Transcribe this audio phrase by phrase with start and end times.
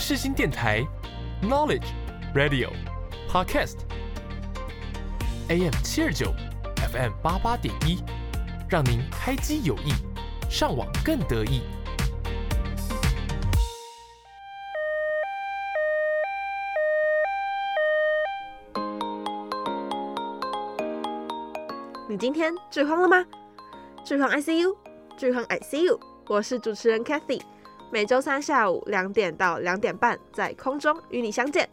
[0.00, 0.86] 世新电台
[1.42, 1.88] ，Knowledge
[2.32, 2.70] Radio
[3.28, 3.78] Podcast
[5.48, 6.32] AM 七二九
[6.76, 8.02] FM 八八点一，
[8.70, 9.92] 让您开机有益，
[10.48, 11.62] 上网更得意。
[22.08, 23.26] 你今天剧荒了吗？
[24.06, 24.74] 剧荒 ICU，
[25.18, 27.42] 剧荒 ICU，我是主持人 Cathy，
[27.90, 31.68] 每周三下午两点到两点半在空中与你相见。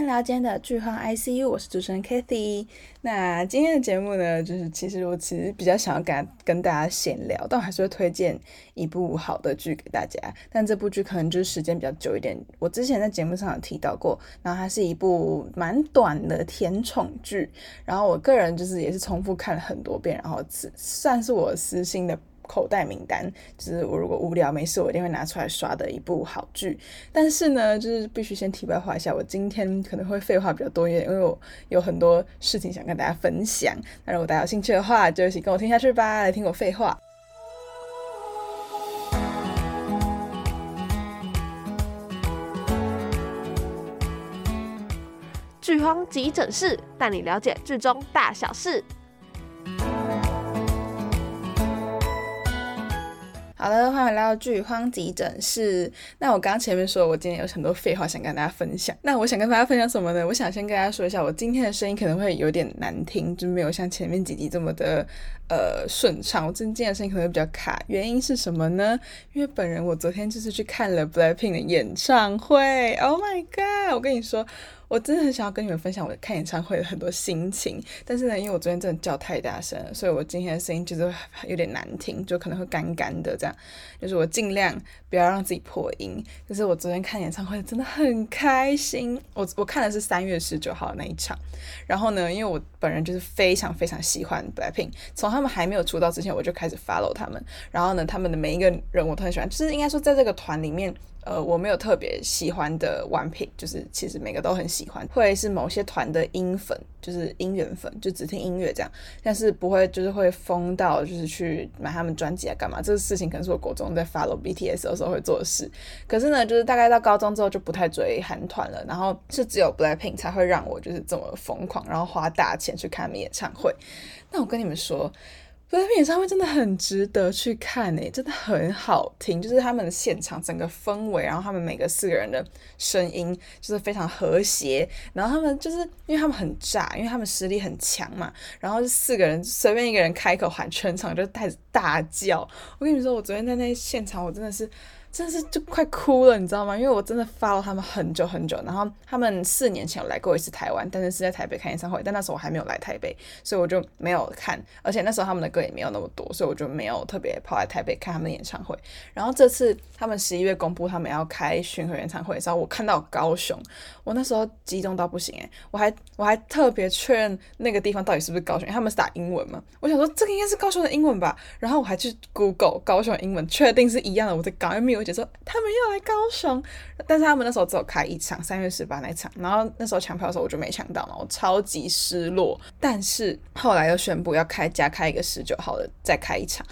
[0.00, 2.66] 迎来到今天的剧荒 ICU，我是主持人 Kathy。
[3.02, 8.38] 那今天的节目呢，就是其实我其实比较想要跟跟大家闲聊，但我还是会推荐
[8.74, 10.18] 一部好的剧给大家。
[10.50, 14.18] 但这部剧可能就是时间比较久一点，我之前在节目上有提到过。
[14.42, 17.50] 然后它是一部蛮短的甜宠剧，
[17.84, 20.42] 然后我个人就是也是重复看了很多遍，然后
[20.76, 22.18] 算是我私心的。
[22.50, 26.76] 口袋名单，就是我如果无聊没事，我一定会拿出来刷的一部好剧。
[27.12, 31.38] 但是呢，就是必须先题外话一下，我今天可能会废话比较多一点，因为我
[31.68, 33.72] 有很多事情想跟大家分享。
[34.04, 36.98] 那如果大家有兴趣的话，就一起跟我听下去吧，来听我废话。
[45.60, 48.82] 剧荒急诊室带你了解剧中大小事。
[53.62, 55.92] 好的，欢迎来到剧荒急诊室。
[56.18, 58.96] 那我刚刚前面说，我今天有很多废话想跟大家分享。
[59.02, 60.26] 那我想跟大家分享什么呢？
[60.26, 65.06] 我想先跟大家说一下，我今天的声音可能会有点难听，就没有像前面几集这么的
[65.50, 66.46] 呃顺畅。
[66.46, 68.98] 我今天的声音可能会比较卡，原因是什么呢？
[69.34, 72.94] 因为本人我昨天就是去看了 Blackpink 的演唱会。
[72.94, 73.92] Oh my god！
[73.92, 74.46] 我跟你说。
[74.90, 81.14] 我真的很想要跟你们分享我看演唱会的很多心情，但是呢，因为我昨天真的叫太大声，所以我今天的声音就是
[81.46, 83.54] 有点难听，就可能会干干的这样。
[84.00, 84.76] 就是我尽量
[85.08, 86.20] 不要让自己破音。
[86.48, 91.38] 就是我昨天看演唱会真的很开心，我我看的是三月十九号那一场。
[91.86, 97.40] 然后呢，因为我本人就是非常非常喜欢 Blackpink，从他们还没有出道之前我就开始 follow 他们。
[97.70, 100.92] 然后呢，他们的每一个人我都很喜欢，就是应该说在这个团里面。
[101.24, 108.90] 呃，我没有特别喜欢的 one pick，就是其实每个都很喜欢，会是某些团的音粉，就是音源粉，就只听音乐这样，
[109.22, 112.80] 但是不会就是会疯到就是去买他们专辑啊干嘛？
[112.80, 115.70] 这个事情可能是我国中在 follow BTS 的时候会做的事，
[116.08, 123.74] 可是呢，就是大概到高中之后就不太追韩团了，然后是只有 Blackpink 才会让我就是这么疯狂，然后花大钱去看他们演唱会。
[124.32, 125.12] 那我跟你们说。
[125.70, 132.44] 所以演唱会真的很值得去看诶，真的很好听，就是他们的现场整个氛围，然后他们每个四个人的
[132.76, 142.40] 声音就是非常和谐，然后他们就是因为他们很炸，因为他们实力很强嘛，然后就四个人随便一个人开口喊，全场就带着大叫。
[142.80, 144.68] 我跟你说，我昨天在那现场，我真的是。
[145.12, 146.76] 真是就快哭了，你知道吗？
[146.76, 158.76] 因为我真的发了他们很久很久，然后他们四年前有来过一次台湾，但是是在台北开演唱会，但那时候我还没有来台北，所以我就没有看，而且那时候他们的歌也没有那么多，所以我就没有特别跑来台北看他们的演唱会。
[159.12, 163.60] 然后这次他们十一月公布他们要开巡回演唱会的时候，我看到高雄，
[164.04, 174.99] 我那时候激动到不行诶，我还我还特别确认那个地方到底是不是高雄，他们是打英文嘛，我想说这个应该是高雄的英文吧，然后我还去 Google 高雄的英文，确定是一样的，我在搞没有。
[175.00, 176.62] 我就说他们要来高雄，
[177.06, 179.32] 但是他们那时候只有开一场，三月十八那场。
[179.34, 182.60] 然后那时候抢票的时候我就没抢到嘛，我超级失落。
[182.78, 186.66] 但是后来又宣布要开加开一个十九号的，再开一场，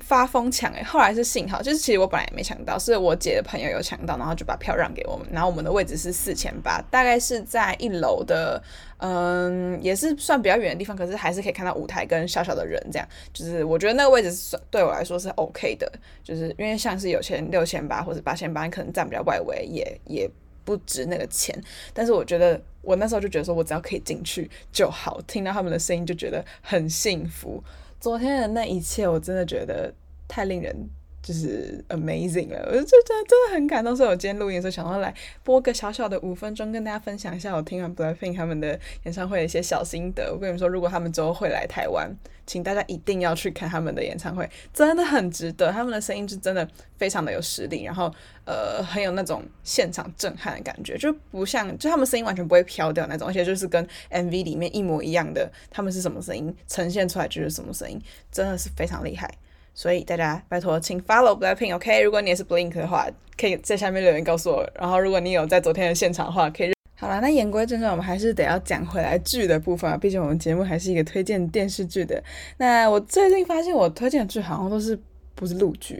[0.00, 5.26] 发疯抢诶，后来是幸好，就是其实我本来也没抢到，是我姐的朋友有抢到，然后就把票让给我们。
[5.32, 8.62] 然后我们的位置是四千八，大概是在一楼的。
[9.02, 15.90] 嗯，也是算比较远的地方，可是还是可以看到舞台跟小小的人，这样就是我觉得那个位置是对我来说是 OK 的，
[16.22, 20.30] 就是因为像是有钱六千八或者八千八，可能站比较外围，也也
[20.66, 21.58] 不值那个钱。
[21.94, 27.64] 但是我觉得我那时候就觉得说我只要可以进去就好，听到他们的声音就觉得很幸福。
[28.00, 29.92] 昨天的那一切，我真的觉得
[30.26, 30.74] 太令人。
[31.22, 40.32] 就是 amazing 了，我就觉得真的很感动，所以我今天录音的时候想要来播个小小的五分钟，跟大家分享一下我听完 Blackpink 他们的演唱会的一些小心得。
[40.32, 42.10] 我跟你们说，如果他们之后会来台湾，
[42.46, 45.70] 请大家一定要去看他们的演唱会，真的很值得。
[45.70, 46.66] 他们的声音是真的
[46.96, 48.12] 非常的有实力，然后
[48.46, 58.00] 呃很有那种现场震撼的感觉，就不像就他们声音完全不会飘掉那种，而且就是跟 MV 里面一模一样的，他们是什么声音呈现出来就是什么声音，
[58.32, 59.30] 真的是非常厉害。
[59.74, 62.02] 所以大家拜托，请 follow Blackpink，OK？
[62.02, 63.06] 如果你也是 Blink 的话，
[63.36, 64.68] 可以在下面留言告诉我。
[64.78, 66.72] 然后，如果你有在昨天的现场的话，可以。
[66.96, 69.96] 好了，那言归正传，我们还是得要讲回来剧的部分啊。
[69.96, 72.22] 毕竟我们节目还是一个推荐电视剧的。
[72.58, 74.98] 那我最近发现，我推荐的剧好像都是。
[75.32, 75.98] 不是录剧，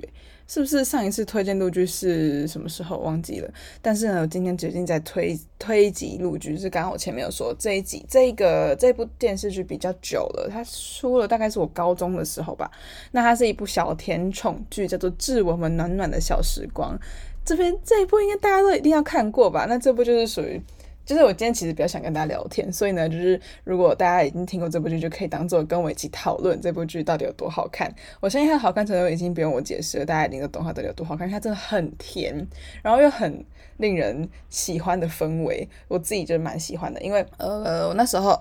[0.51, 3.49] 是不是上一次推荐陆剧是什么时候忘记了？
[3.81, 12.69] 但是呢，我今天决定在推推一集陆剧，就是刚刚我前面有说这一集这个这部电视剧比较久了，它出了大概是我高中的时候吧。
[13.13, 16.99] 那它是一部小甜宠剧，叫做《致我们暖暖的小时光》。
[17.45, 19.67] 这边这一部应该大家都一定要看过吧？
[19.69, 20.61] 那这部就是属于。
[21.05, 27.93] 就是我今天其实比较想跟大家聊天，所以呢，就是如果大家已经听过这部剧，就可以当做跟我一起讨论这部剧到底有多好看。
[28.21, 31.29] 我相信它的好看程度已经不用我解释了，大家一定都懂它到底有多好看。
[31.29, 32.47] 它真的很甜，
[32.83, 33.45] 然后又很
[33.79, 37.01] 令人喜欢的氛围，我自己就是蛮喜欢的。
[37.01, 38.41] 因为呃，我那时候，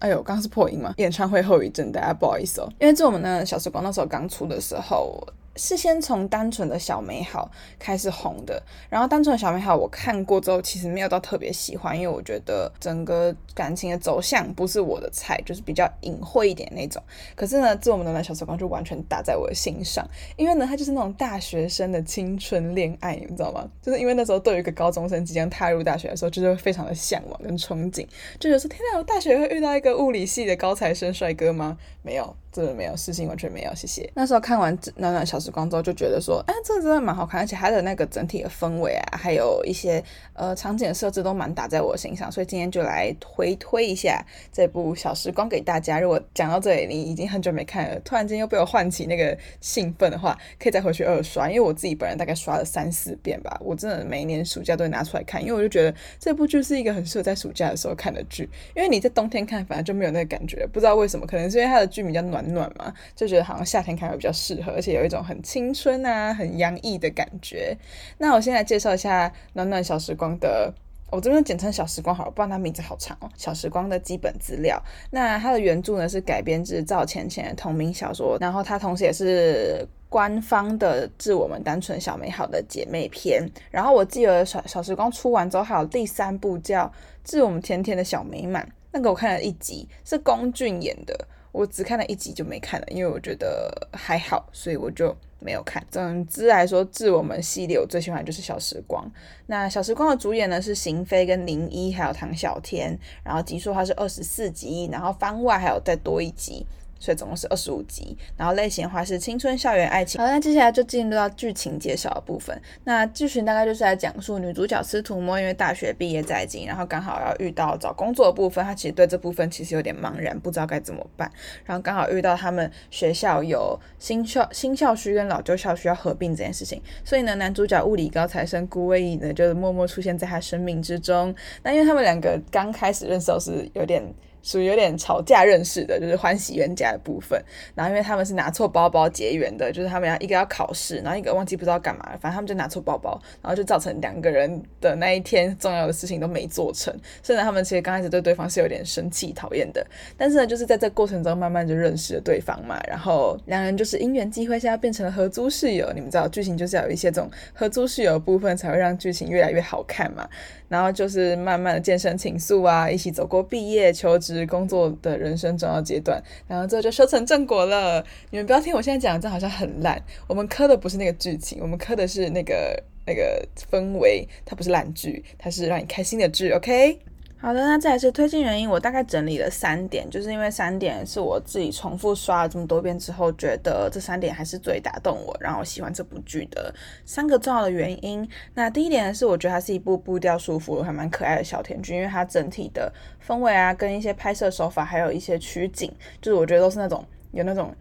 [0.00, 2.68] 哎呦，刚是破音嘛，演唱会后遗症，大家不好意思哦。
[2.78, 5.26] 因为这我们的小时光那时候刚出的时候。
[5.56, 17.02] 是先从单纯的小美好开始红的，然后单纯的小美好我看过之后，其实没有到特别喜欢，因为我觉得整个感情的走向不是我的菜，就是比较隐晦一点那种。
[17.34, 20.06] 可是呢，致我们暖暖小时光就完全打在我的心上，
[20.36, 23.68] 因为呢，它就是那种大学生的青春恋爱，你知道吗？
[23.82, 28.06] 就是因为那时候对于一个高中生即将踏入大学的时候，就是非常的向往跟憧憬，
[28.38, 31.76] 就觉得说天哪，我大学会遇到一个物理系的高材生帅哥吗？
[32.02, 32.36] 没有。
[32.52, 34.10] 真的没有，私信完全没有，谢谢。
[34.12, 40.02] 那时候看完《暖暖小时光》之后，就觉得说，哎，这个真的蛮好看，而且它的那个整体的氛围啊，还有一些
[40.32, 46.00] 呃场景的设置都蛮打在我心上，所以今天就来回推一下这部《小时光》给大家。
[46.00, 53.56] 如果讲到这里，你已经很久没看了，突然间又被我唤起那个兴奋的话，可以再回去二刷，因为我自己本人大概刷了三四遍吧。
[53.64, 62.40] 我真的每一年暑假都会拿出来看，因为我就觉得这部剧是一个很适合在暑假的时候看的剧，因为你在冬天看反而就没有那个感觉，不知道为什么，可能是因为它的剧名叫暖。
[62.50, 67.76] 暖嘛，就觉得好像夏天看会比较适合，而且有一种很青春啊、很洋溢的感觉。
[68.18, 70.72] 那我先来介绍一下《暖暖小时光》的，
[71.10, 73.28] 我这边简称小时光好了，不然它名字好长哦。
[73.36, 83.48] 小时光的基本资料，那它的原著呢是改编自赵浅浅的同名小说，然后它同时也是官方的《致我们单纯小美好》的姐妹篇。
[83.70, 86.86] 然后我记得小小时光出完之后，还有第三部叫
[87.22, 91.28] 《致我们甜甜的小美满》，那个我看了一集，是龚俊演的。
[91.52, 95.84] 我只看了一集就没看了，因为我觉得还好，所以我就没有看。
[95.90, 99.04] 总之来说，致我们系列我最喜欢的就是《小时光》。
[99.46, 102.96] 那《小时光》的主演呢是邢菲跟林一，还有唐小天。
[103.24, 106.64] 然后集数它是二十四集，然后番外还有再多一集。
[107.00, 110.20] 所以总共是二十五集，然后类型的话是青春校园爱情。
[110.20, 112.56] 好，那接下来就进入到剧情介绍的部分。
[112.84, 121.30] 那剧情大概就是来讲述女主角司徒默因为大学毕业在即，然后刚好要遇到找工作的部分，她其实对这部分其实有点茫然，不知道该怎么办。
[121.64, 131.34] 然后刚好遇到他们学校有新校新校区跟老旧校区要合并这件事情，所以呢，男主角物理高材生顾威呢，就是默默出现在他生命之中。
[131.62, 134.02] 那因为他们两个刚开始认识都是有点。
[134.42, 137.42] 属于有点吵架认识的，就是欢喜冤家的部分。
[137.74, 146.94] 然后因为他们是拿错包包结缘的，就是他们要一个要考试，然后一个忘记不知道干嘛了，反正他们就拿错包包，然后就造成两个人的那一天重要的事情都没做成。
[147.22, 152.80] 虽然他们其实刚开始对对方是有点生气讨厌的，但是呢，就是在这过程中慢慢就认识了对方嘛。
[152.88, 155.90] 然后两人就是因缘际会下变成了合租室友。
[155.94, 160.28] 你们知道剧情就是要有一些这种合租室友的部分，才会让剧情越来越好看嘛。
[160.68, 168.04] 然后就是慢慢的渐生情愫啊，一起走过毕业、求职、是工作的人生重要阶段，然后最后就修成正果了。
[168.30, 170.00] 你们不要听我现在讲，这好像很烂。
[170.26, 174.26] 我们磕的不是那个剧情，我们磕的是那个那个氛围。
[174.44, 176.50] 它不是烂剧，它是让你开心的剧。
[176.50, 176.98] OK。
[177.42, 186.72] 好的，那再来是推荐原因，我大概整理了三点，就是因为三点是我自己重复刷了这么多遍之后，觉得这三点还是最打动我，让我喜欢这部剧的
[187.06, 188.28] 三个重要的原因。
[188.52, 192.92] 那第一点，是我觉得它是一部步调舒服、还蛮可爱的小甜剧，因为它整体的
[193.26, 197.74] 氛围啊，跟一些拍摄手法，还有一些取景，就是我觉得都是那种有那种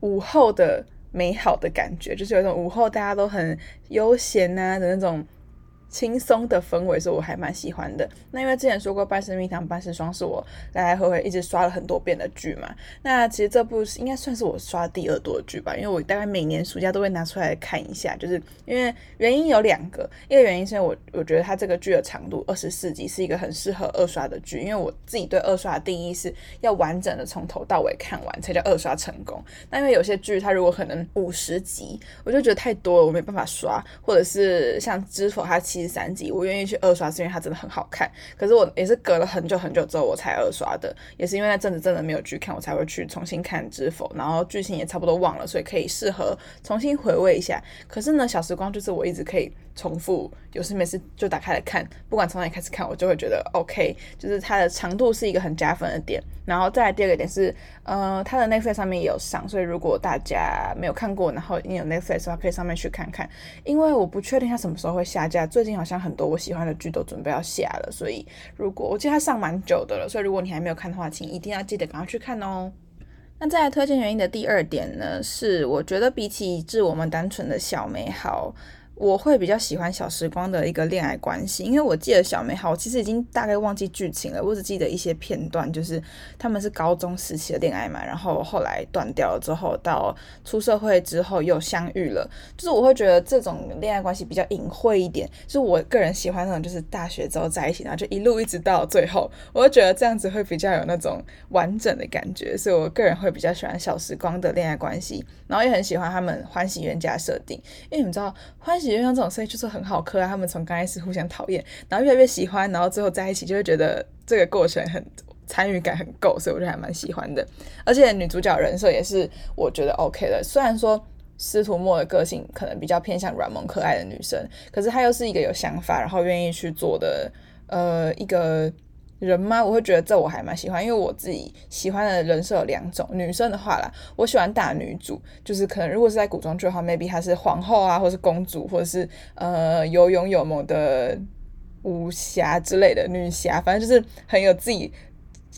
[0.00, 3.58] 午后的美好的感觉，就是有一种午后大家都很
[3.90, 5.22] 悠闲啊的那种。
[5.92, 8.08] 轻松的氛围是我还蛮喜欢的。
[8.32, 12.74] 那因为之前说过《半生蜜糖半世霜》是我来来回回一直刷了很多遍的剧嘛。
[13.02, 18.16] 那其实这部应该算是我刷第二多的剧吧，因为我大概每年暑假都会拿出来看一下。
[18.16, 29.44] 就是因为原因有两个，一个原因是我我觉得它这个剧的长度二十四集是一个很适合二刷的剧，因为我自己对二刷的定义是要完整的从头到尾看完才叫二刷成功。
[29.68, 38.08] 那因为有些剧它如果可能五十集，我就觉得太多了，我没办法刷，或者是像《知否》它其第三集，我愿意去二刷，是因为它真的很好看。
[38.36, 47.60] 可是我也是隔了很久很久之后我才二刷的，也是因为那阵子真的没有剧看，我才会去重新看《知否》，然后剧情也差不多忘了，所以可以适合重新回味一下。
[47.88, 56.22] 可是呢，《小时光》就是我一直可以重复，有事没事就打开来看，不管从哪里开始看，我就会觉得 OK，就是它的长度是一个很加分的点。
[56.44, 63.28] 然后再来第二个点是，呃，它的 Netflix 上面也有上，所以如果大家没有看过，然后你有 Netflix 的话，可以上面去看看。
[63.64, 68.26] 因为我不确定它什么时候会下架，最近好像很多我喜欢的剧都准备要下了，所以
[68.56, 72.72] 如果我记得它上蛮久的了，所以如果你还没有看的话，请一定要记得赶快去看哦。
[73.38, 78.52] 那再来推荐原因的第二点呢，是我觉得比起《致我们单纯的小美好》。
[79.02, 86.00] 我会比较喜欢小时光的一个恋爱关系，因为我记得小美好，我其实已经大概忘记剧情了，我只记得一些片段，就是
[86.38, 108.91] 他们是高中时期的恋爱嘛，然后后来断掉了之后，到出社会之后又相遇了，就是我会觉得这种恋爱关系比较隐晦一点，就是我个人喜欢那种就是大学之后在一起，然后就一路一直到最后，我会觉得这样子会比较有那种完整的感觉，所以我个人会比较喜欢小时光的恋爱关系，然后也很喜欢他们欢喜冤家设定，因为你知道欢喜。
[108.94, 115.04] 因为这种事情就是很好磕啊，他们从刚开始互相讨厌，然后越来越喜欢，然后最后在一起，就会觉得这个过程很
[115.46, 117.46] 参与感很够，所以我就还蛮喜欢的。
[117.84, 121.02] 而且女主角人设也是我觉得 OK 的，虽然说
[121.36, 127.30] 司徒默的个性可能比较偏向软萌可爱的女生，可是她又是一个有想法，然后愿意去做的
[127.68, 128.72] 呃一个。
[129.26, 129.64] 人吗？
[129.64, 133.08] 我会觉得这我还蛮喜欢，因为我自己喜欢的人设有两种。
[133.12, 141.16] 女生的话啦，我喜欢大女主，就是可能如果是在古装剧的话，maybe 她是皇后啊，或是公主，或者是呃有勇有谋的
[141.82, 144.92] 武侠之类的女侠，反正就是很有自己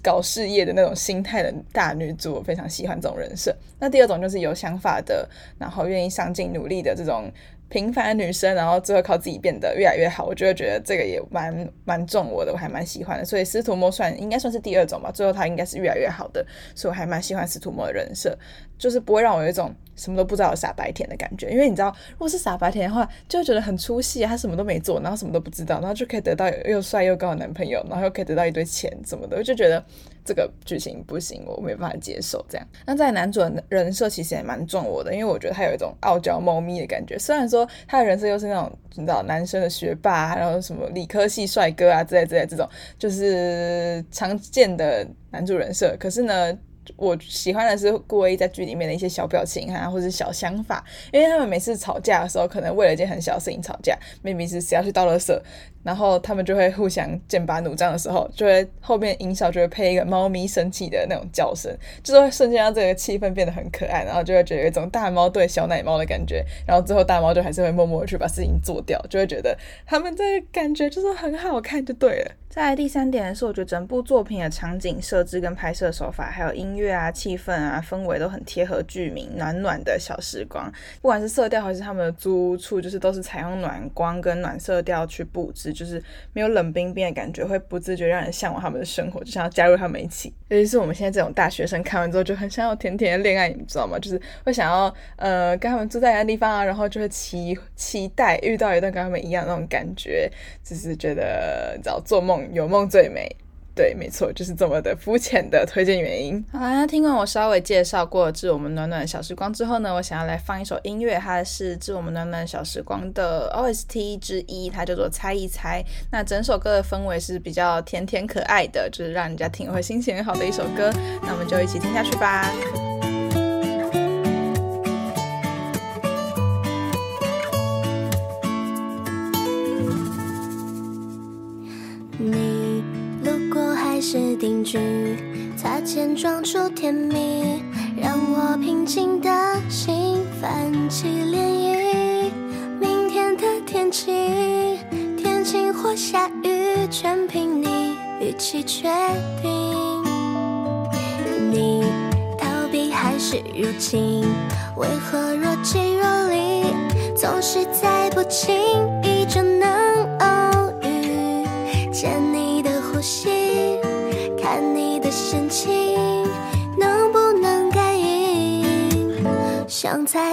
[0.03, 3.57] 搞事业的那种心态的大女主，我非常喜欢这种人设。
[3.79, 5.29] 那第二种就是有想法的，
[5.59, 7.33] 然后愿意上进努力的这种。
[7.75, 13.25] 平凡的女生，然后最后靠自己变得越来越好，我就会觉得这个也蛮蛮中我的，我还蛮喜欢的。
[13.25, 18.39] 所以司徒默算应该算是第二种吧，最后他应该是越来越好的，所以我还蛮喜欢司徒默的人设，
[18.79, 21.51] 就是不会让我有一种什么都不知道的傻白甜的感觉。
[21.51, 29.85] 因为你知道，如果是傻白甜的话，就会觉得很出戏，他什么都没做，然后什么都不知道，然后就可以得到又帅又高的男朋友，然后又可以得到一堆钱什么的，我就觉得。
[30.25, 32.45] 这个剧情不行，我没办法接受。
[32.49, 37.19] 这样，那在男主的人设其实也蛮重我的，因为我觉得他有一种傲娇猫咪的感觉。
[37.19, 45.95] 虽然说他的人设又是那种你知道男生的学霸，然后什么理科系帅哥啊之类之类这种，就是常见的男主人设。
[46.01, 46.57] 可是呢，
[46.97, 55.39] 我喜欢的是顾威在剧里面的一些小表情啊，或者是小想法，因为他们每次吵架的时候，可能为了一件很小事情吵架明明是谁要去倒垃圾。
[55.85, 61.71] 然后他们就会互相剑拔弩张的时候，就会后面音效就会配一个猫咪生气的那种叫声，
[62.03, 72.33] 就是会瞬间让这个气氛变得很可爱，然后就会觉得有一种大猫对小奶猫的感觉，然后最后大猫就还是会默默的去把事情做掉，就会觉得他们这个感觉就是很好看，就对了。
[72.49, 80.73] 再来第三点是，我觉得整部作品的场景设置跟拍摄手法，还有音乐啊、气氛啊、氛围都很贴合剧名，暖暖的小时光。
[81.03, 85.74] 不管是色调还是他们的租屋处，就是都是采用暖光跟暖色调去布置。
[85.75, 86.03] 就是
[86.33, 90.33] 没有冷冰冰的感觉，会不自觉让人向往他们的生活，就想要加入他们一起。
[90.49, 93.99] 尤其是我们现在这种大学生，看完之后就很想要甜甜的恋爱，你知道吗？
[93.99, 100.31] 就是会想要呃跟他们住在一个地方啊，然后就会期期待遇到一段跟他们一样那种感觉，
[100.63, 103.29] 就是觉得你知道做梦有梦最美。
[103.75, 106.45] 对，没错，就是这么的肤浅的推荐原因。
[106.53, 115.83] 好啦，听完我稍微介绍过《致我们暖暖的小时光》之后呢，我想要来放一首音乐，它是《致我们暖暖小时光》的 OST 之一，它叫做《猜一猜》。
[116.13, 120.93] 那整首歌的氛围是比较甜甜可爱的，就是让人家听会心情很好的一首歌。
[121.23, 122.51] 那我们就一起听下去吧。
[135.85, 137.63] 擦肩撞出甜蜜，
[138.01, 139.31] 让我平静的
[139.69, 142.31] 心泛起涟漪。
[142.81, 144.79] 明天的天气，
[145.19, 148.89] 天晴或下雨，全凭你语气决
[149.43, 150.03] 定。
[151.53, 151.85] 你
[152.39, 154.25] 逃避还是入侵？
[154.77, 156.65] 为何若即若离，
[157.15, 158.57] 总是在不经
[159.03, 159.69] 意就能
[160.19, 161.45] 偶遇，
[161.93, 162.44] 见你
[169.85, 170.24] 想在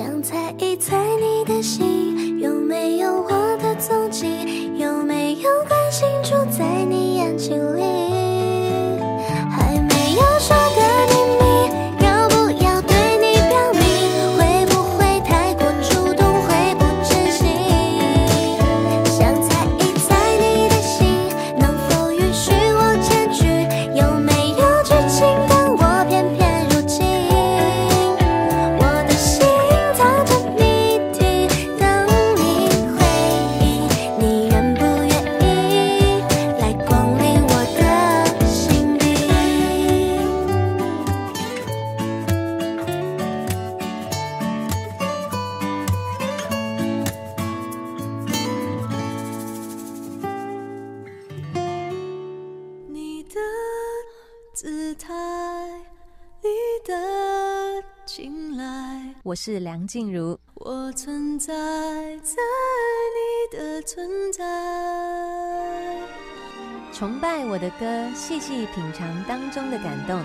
[0.00, 2.09] 想猜一猜你的心。
[59.22, 61.52] 我是梁静茹，我存在
[62.22, 62.36] 在
[63.12, 65.98] 你的存在，
[66.90, 70.22] 崇拜我的歌，细细品尝当中的感动。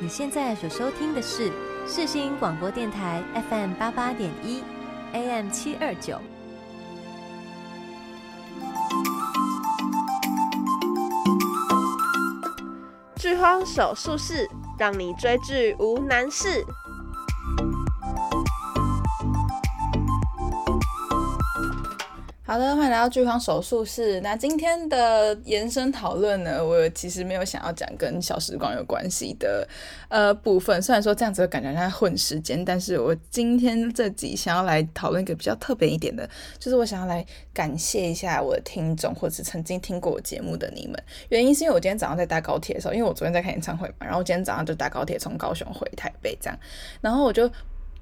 [0.00, 1.52] 你现在所收听的是
[1.86, 4.62] 世新广播电台 FM 八八点一
[5.12, 6.18] AM 七二九。
[13.16, 16.64] 剧荒手术室，让你追剧无难事。
[22.54, 24.20] 好的，欢迎来到剧荒手术室。
[24.20, 29.66] 那今天的延伸讨论呢，我其实没有想要讲跟小时光有关系的
[30.06, 30.80] 呃部分。
[30.80, 40.94] 虽然说这样子的感觉在混时间，但是我今天这集想要来讨论一个比较特别一点的，就是我想要来感谢一下我的听众，或者是曾经听过我节目的你们。
[41.30, 46.56] 原因是因为我今天早上在搭高铁的时候，因为我昨天在看演唱会嘛，然后今天早上就搭高铁从高雄回台北这样，
[47.00, 47.50] 然后我就。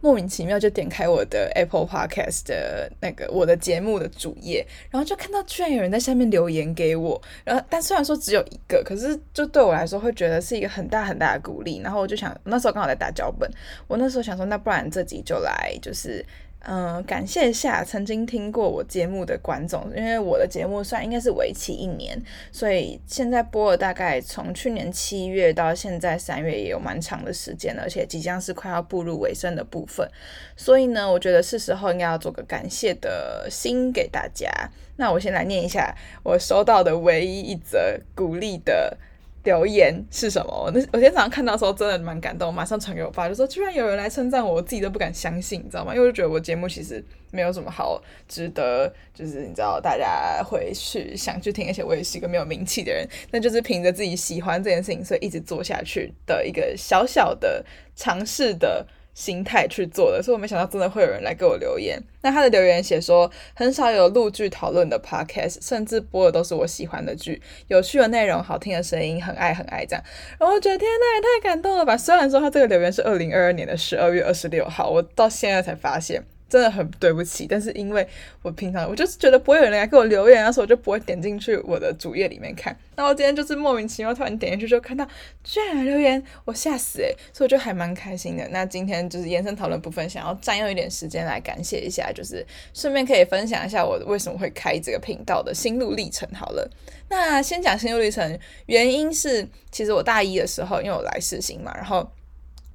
[0.02, 13.50] 莫名其妙就点开我的 Apple Podcast 的那个我的节目的主页，然后就看到居然有人在下面留言给我，然后但虽然说只有一个，可是就对我来说会觉得是一个很大很大的鼓励，然后我就想那时候刚好在打脚本，
[13.86, 16.22] 我那时候想说那不然这集就来就是。
[16.64, 22.16] 嗯，感谢下曾经听过我节目的观众，因为我的节目算应该是为期一年，
[22.52, 30.08] 所以现在播了大概从去年七月到现在三月也有蛮长的时间，而且即将是快要步入尾声的部分，
[30.56, 34.48] 所以呢，我觉得是时候应该要做个感谢的心给大家。
[34.96, 38.96] 那我先来念一下我收到的唯一一则鼓励的。
[39.44, 40.64] 留言是什么？
[40.64, 45.94] 我那我今天早上看到的时候真的蛮感动，马上传给我爸，就说居然有人来称赞我，我自己都不敢相信，你知道吗？
[45.94, 57.64] 因为我觉得我节目其实没有什么好值得，就是你知道大家会去想去听，而且我也是一个没有名气的人，那就是凭着自己喜欢这件事情，所以一直做下去的一个小小的
[57.96, 58.86] 尝试的。
[59.14, 62.02] 心态去做的，所以我没想到真的会有人来给我留言。
[62.22, 70.04] 那他的留言写说，很少有录剧讨论的 podcast，甚至播的都是我喜欢的剧，有趣的内容，好听的声音，很爱很爱这样。
[70.38, 71.96] 然后我觉得天呐，也太感动了吧！
[71.96, 76.24] 虽然说他这个留言是二零二二年的十二月二十六号，我到现在才发现。
[76.52, 78.06] 真的很对不起，但是因为
[78.42, 82.76] 我平常我就是觉得不会有人来给我留言，所以我就不会点进去我的主页里面看。
[82.94, 85.08] 那我今天就是莫名其妙突然点进去就看到
[85.42, 88.46] 居然来留言，我吓死诶、所以我就还蛮开心的。
[88.50, 96.28] 那今天就是延伸讨论部分，想要占用一点时间来感谢一下，就是顺便可以分享一下我为什么会开这个频道的心路历程。
[96.34, 96.70] 好了，
[97.08, 102.06] 那先讲心路历程，原因是其实我大一的时候，因为我来世新嘛，然后。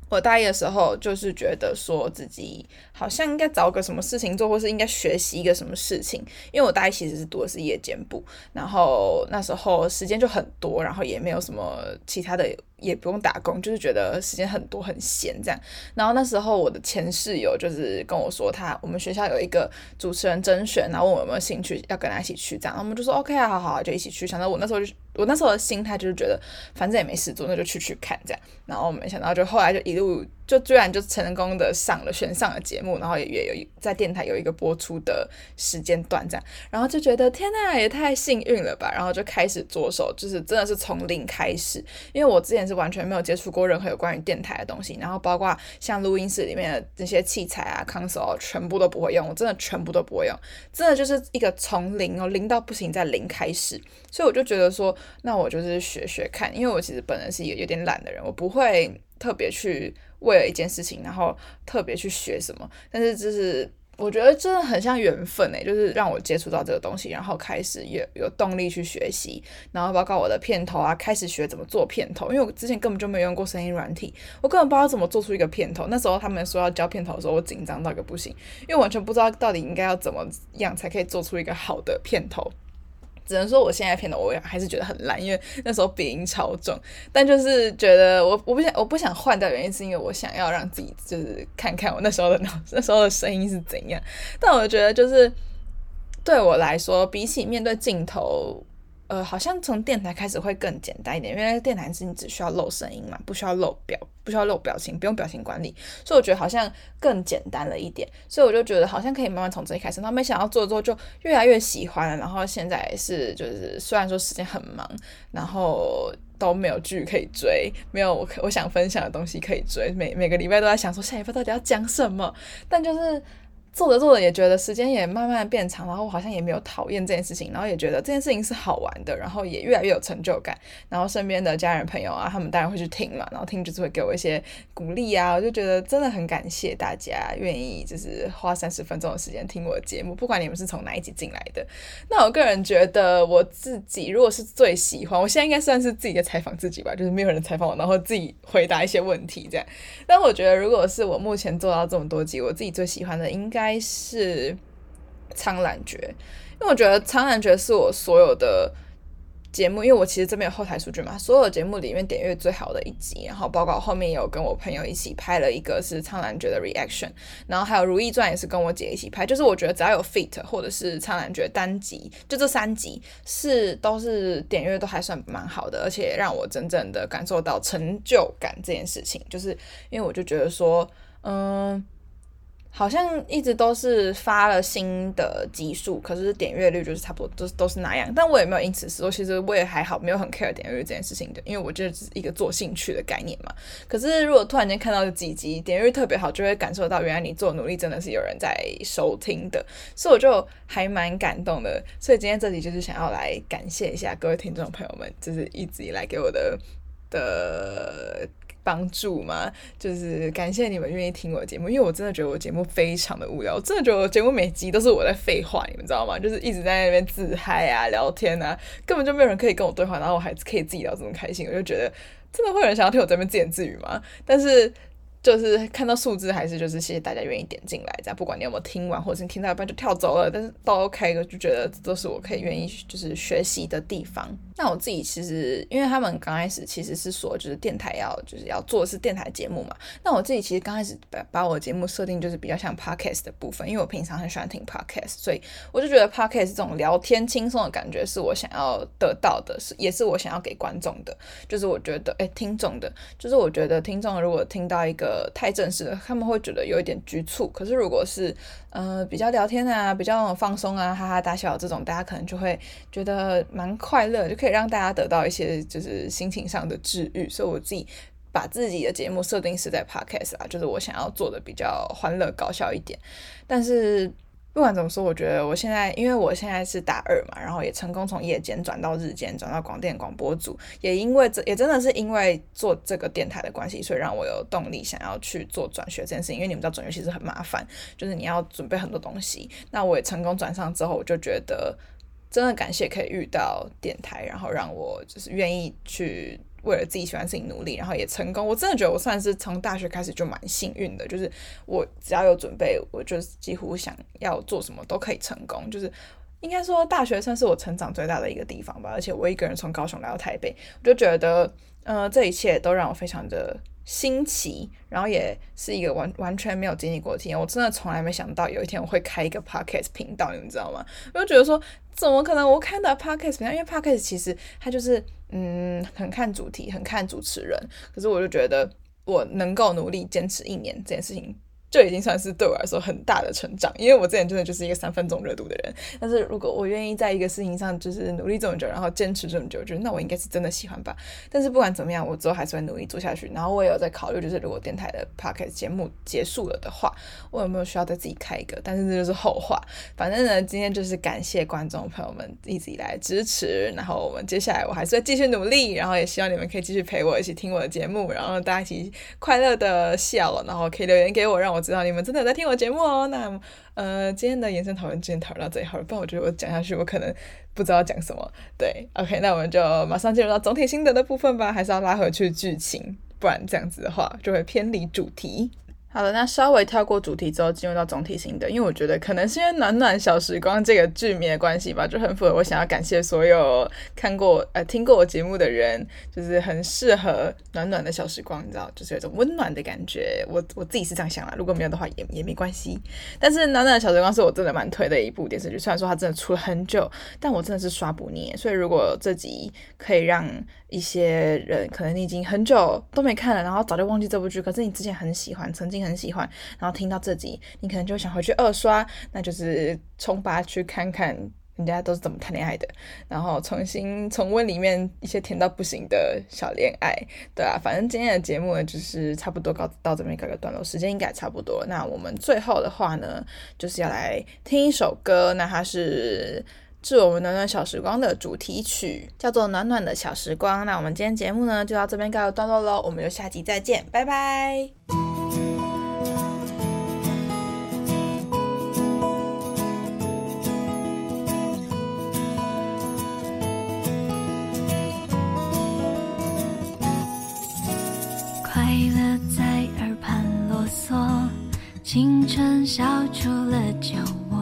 [0.09, 2.65] 我大一的时候就是觉得说自己
[2.97, 6.19] 好像应该找个什么事情做，或是应该学习一个什么事情。
[6.51, 12.47] 因为我大一其实是读的是夜间部，然后那时候时间就很多，然后也没有什么其他的。
[12.79, 15.59] 也不用打工，就是觉得时间很多很闲这样。
[15.95, 22.75] 然后那时候我的前室友就是跟我说他，我们学校有一个主持人甄选，然后问我有没有兴趣要跟他一起去这样。
[22.77, 24.27] 我们就说 OK 啊，好好，就一起去。
[24.27, 24.79] 想到我那时候
[25.15, 26.39] 我那时候的心态就是觉得
[26.75, 28.39] 反正也没事做，那就去去看这样。
[28.67, 38.89] 然后没想到就后来就一路就居然就成功的上了选上了节目，然后也也有在电台有一个播出的时间段这样，然后就觉得天呐，也太幸运了吧！
[38.93, 41.83] 然后就开始着手，就是真的是从零开始，
[42.13, 50.39] 因为我之前是完全没有接触过任何有关于电台的东西，然后包括像录音室里面的那些器材啊、console 全部都不会用，我真的全部都不会用，
[50.71, 53.77] 真的就是一个从零哦，零到不行再零开始，
[54.09, 59.93] 所以我就觉得说，那我就是学学看，因为我其实本人是一个有点懒的人，我不会特别去。
[60.19, 75.87] 为了一件事情，然后特别去学什么，但是就是我觉得真的很像缘分诶，就是让我接触到这个东西，然后开始有有动力去学习，然后包括我的片头啊，开始学怎么做片头，因为我之前根本就没有用过声音软体，我根本不知道怎么做出一个片头。
[75.87, 82.51] 那时候他们说要教片头的时候，我紧张到一个不行，因为完全不知道到底应该要怎么样才可以做出一个好的片头。
[83.27, 86.75] 只能说我现在片的我还是觉得很烂，因为那时候鼻音超重。
[87.11, 94.01] 但就是觉得我我不想我不想换掉，原因是因为我想要让自己就是看看我那时候的那时候的声音是怎样。
[94.39, 95.31] 但我觉得就是
[96.23, 98.63] 对我来说，比起面对镜头。
[99.07, 110.01] 呃，好像从电台开始会更简单一点，因为电台是你只需要露声音嘛，不需要露表，不需要露表情，不用表情管理，所以我觉得好像更简单了一点，所以我就觉得好像可以慢慢从这里开始。
[110.01, 114.85] 然后没想到做做就越来越喜欢了，然后现在是就是虽然说时间很忙，
[115.31, 122.33] 然后都没有剧可以追，没有我我想分享的东西可以追，每每个礼拜都在想说下一拜到底要讲什么，
[122.67, 123.23] 但就是。
[123.77, 130.57] 做着做着也觉得时间也慢慢变长，然后我好像也没有讨厌这件事情，然后也觉得这件事情是好玩的，然后也越来越有成就感。
[130.89, 141.63] 然后身边的家人朋友啊，他们当然会去听嘛，然后听就是会给我一些鼓励啊，我就觉得真的很感谢大家愿意就是花三十分钟的时间听我的节目，不管你们是从哪一集进来的。
[142.09, 149.63] 那我个人觉得我自己如果是最喜欢，我现在应该算是自己在采访自己吧，就是没有人采访我，然后自己回答一些问题这样。
[150.07, 153.66] 但我觉得如果是我目前做到这么多集，我自己最喜欢的应该。
[153.71, 154.55] 应该是
[155.35, 155.97] 苍兰诀，
[156.59, 158.73] 因为我觉得苍兰诀是我所有的
[159.51, 167.09] 节目，因为我其实这边有后台数据嘛，所有节目里面点阅最好的一集，然后包括后面有跟我朋友一起拍了一个是苍兰诀的 reaction，
[167.47, 179.57] 然后还有如懿传也是跟我姐一起拍，就是我觉得只要有 feat 或者是苍兰诀单集，就这三集是都是点阅都还算蛮好的，而且让我真正的感受到成就感这件事情，就是
[179.89, 180.89] 因为我就觉得说，
[181.21, 181.85] 嗯。
[182.77, 188.13] 好像一直都是发了新的集数，可是点阅率就是差不多都都是那样。
[188.15, 193.51] 但我也没有因此失落，其实我也还好，没有很 care 点阅率这件事情的，因为我觉得只是一个做兴趣的概念嘛。
[193.87, 201.83] 可是如果突然间看到几集点阅率特别好，就会感受到原来你做努力真的是有人在收听的，所以我就还蛮感动的。
[201.99, 206.55] 所以今天这里就是想要来感谢一下各位听众朋友们，就是一直以来给我的
[207.09, 208.29] 的。
[208.67, 209.49] 帮助吗？
[209.79, 216.19] 就是感谢你们愿意听我的节目，因为我真的觉得我节目非常的无聊，我真的觉得我节目每集都是我在废话，你们知道吗？
[216.19, 221.89] 就是一直在那边自嗨啊、聊天啊，根本就没有人可以跟我对话，然后我还可以自己聊这么开心，我就觉得
[222.33, 224.01] 真的会有人想要听我这边自言自语吗？
[224.25, 224.73] 但是。
[225.27, 234.33] 就是看到数字，还是就是谢谢大家愿意点进来，这样不管你有没有听完，或者是听到一半就跳走了，但是都 OK，就觉得这都是我可以愿意就是学习的地方。
[234.55, 239.75] 那我自己其实，因为他们刚开始其实是说，就是电台要就是要做的是电台节目嘛。
[240.01, 245.41] 那我自己其实刚开始把把我节目设定就是比较像 Podcast 的部分，因为我平常很喜欢听 Podcast，所以
[245.73, 251.15] 我就觉得 Podcast 这种聊天轻松的感觉是我想要得到的，是也是我想要给观众的。
[251.49, 255.16] 就是我觉得，哎，听众的，就是我觉得听众如果听到一个。
[255.17, 257.47] 呃太正式了，他们会觉得有一点局促。
[257.49, 258.35] 可是如果是
[258.69, 262.59] 呃比较聊天啊，比较放松啊，哈哈大笑这种，大家可能就会
[262.91, 267.27] 觉得蛮快乐，就可以让大家得到一些就是心情上的治愈。
[267.27, 267.87] 所以我自己
[268.31, 272.99] 把自己的节目设定是在 Podcast 啊，就是我想要做的比较欢乐搞笑一点，
[273.47, 274.11] 但是。
[274.57, 286.37] 不管怎么说，我觉得我现在，因为我现在是大二嘛，然后也成功从夜间转到日间，转到广电广播组，也因为这也真的是因为做这个电台的关系，所以让我有动力想要去做转学这件事情。
[286.37, 287.63] 因为你们知道转学其实很麻烦，
[287.95, 289.47] 就是你要准备很多东西。
[289.69, 291.77] 那我也成功转上之后，我就觉得
[292.31, 296.39] 真的感谢可以遇到电台，然后让我就是愿意去。
[296.67, 298.45] 为了自己喜欢的事情努力，然后也成功。
[298.45, 301.31] 我真的觉得我算是从大学开始就蛮幸运的，就是
[301.65, 305.69] 我只要有准备，我就几乎想要做什么都可以成功。
[305.71, 305.91] 就是
[306.41, 308.91] 应该说，大学算是我成长最大的一个地方吧。
[308.93, 311.51] 而且我一个人从高雄来到台北，我就觉得，
[311.83, 317.39] 呃，这一切都让我非常的新奇，然后也是一个完完全没有经历过的体验。
[317.39, 320.85] 我真的从来没想到有一天我会开一个 podcast 频道，你们知道吗？
[321.13, 321.59] 我就觉得说，
[321.95, 323.53] 怎么可能我开的 podcast 频道？
[323.53, 325.03] 因为 podcast 其实它就是。
[325.29, 327.59] 嗯，很看主题，很看主持人。
[327.93, 328.69] 可是我就觉得，
[329.05, 331.35] 我能够努力坚持一年这件事情。
[331.69, 335.73] 就已经算是对我来说很大的成长，因为我之前真的就是一个三分钟热度的人。
[335.99, 340.95] 但是如果我愿意在一个事情上就是努力这么久，然后坚持这么久，我觉得那我应该是真的喜欢吧。
[341.29, 343.29] 但是不管怎么样，我之后还是会努力做下去。
[343.33, 346.91] 然后我也有在考虑，就是如果电台的 podcast 节目结束了的话，
[347.31, 348.59] 我有没有需要再自己开一个？
[348.63, 349.61] 但是这就是后话。
[349.95, 353.71] 反正呢，今天就是感谢观众朋友们一直以来支持。
[353.75, 363.07] 然后我们接下来我还是会继续努力，然后也希望你们可以继续陪我一起听我的节目，然后大家一起快乐的笑，然后可以留言给我，让我我知道你们真的在听我节目哦。
[363.07, 363.39] 那
[363.73, 367.11] 呃，今天的延伸讨论，今天讨论到这里好了，不然我觉得我讲下去，我可能
[367.55, 368.31] 不知道讲什么。
[368.55, 375.49] 对，OK，那我们就马上进入到总体心得的部分吧，还是要拉回去剧情，不然这样子的话就会偏离主题。
[375.89, 390.23] 好的，那稍微跳过主题之后，进入到总体型的，因为我觉得可能是因为《暖暖小时光》这个剧名的关系吧，就很符合我想要感谢所有看过 呃听过我节目的人，就是很适合暖暖的小时光，你知道，就是有种温暖的感觉。
[390.29, 392.77] 我我自己是这样想啦，如果没有的话也也没关系。
[393.17, 398.31] 但是《暖暖的小时光》是我真的蛮推的一部电视剧，虽然说它真的出了很久，但我真的是刷不腻。
[398.37, 400.29] 所以如果这集可以让
[400.69, 411.15] 一些人，可能你已经很久都没看了，然后早就忘记这部剧，可是你之前很喜欢，曾经很喜欢，然后听到这集，你可能就想回去二刷，那就是冲吧去看看
[411.55, 412.67] 人家都是怎么谈恋爱的，
[413.07, 416.93] 然后重新重温里面一些甜到不行的小恋爱，
[417.33, 421.65] 对啊，反正今天的节目呢，就是差不多告到这边告个段落，时间应该差不多。
[421.67, 423.25] 那我们最后的话呢，
[423.57, 426.45] 就是要来听一首歌，那它是。
[426.83, 430.61] 是我们暖暖小时光的主题曲，叫做《暖暖的小时光》。
[430.63, 434.69] 那我们今天节目呢，就到这边告一段落喽，我们就下集再见，拜拜。
[451.87, 453.95] 青春笑出了酒
[454.29, 454.37] 窝。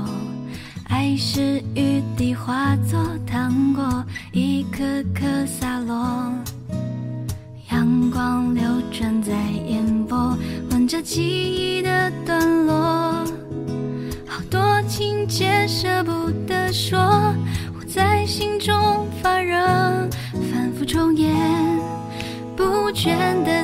[0.85, 6.33] 爱是雨滴化作糖果，一颗颗洒落。
[7.71, 9.31] 阳光流转在
[9.67, 10.35] 眼波，
[10.71, 12.73] 吻着记忆的段落。
[14.25, 16.97] 好多情节舍不得说，
[17.77, 19.55] 我在心中发热，
[20.51, 21.31] 反复重演，
[22.55, 23.63] 不倦的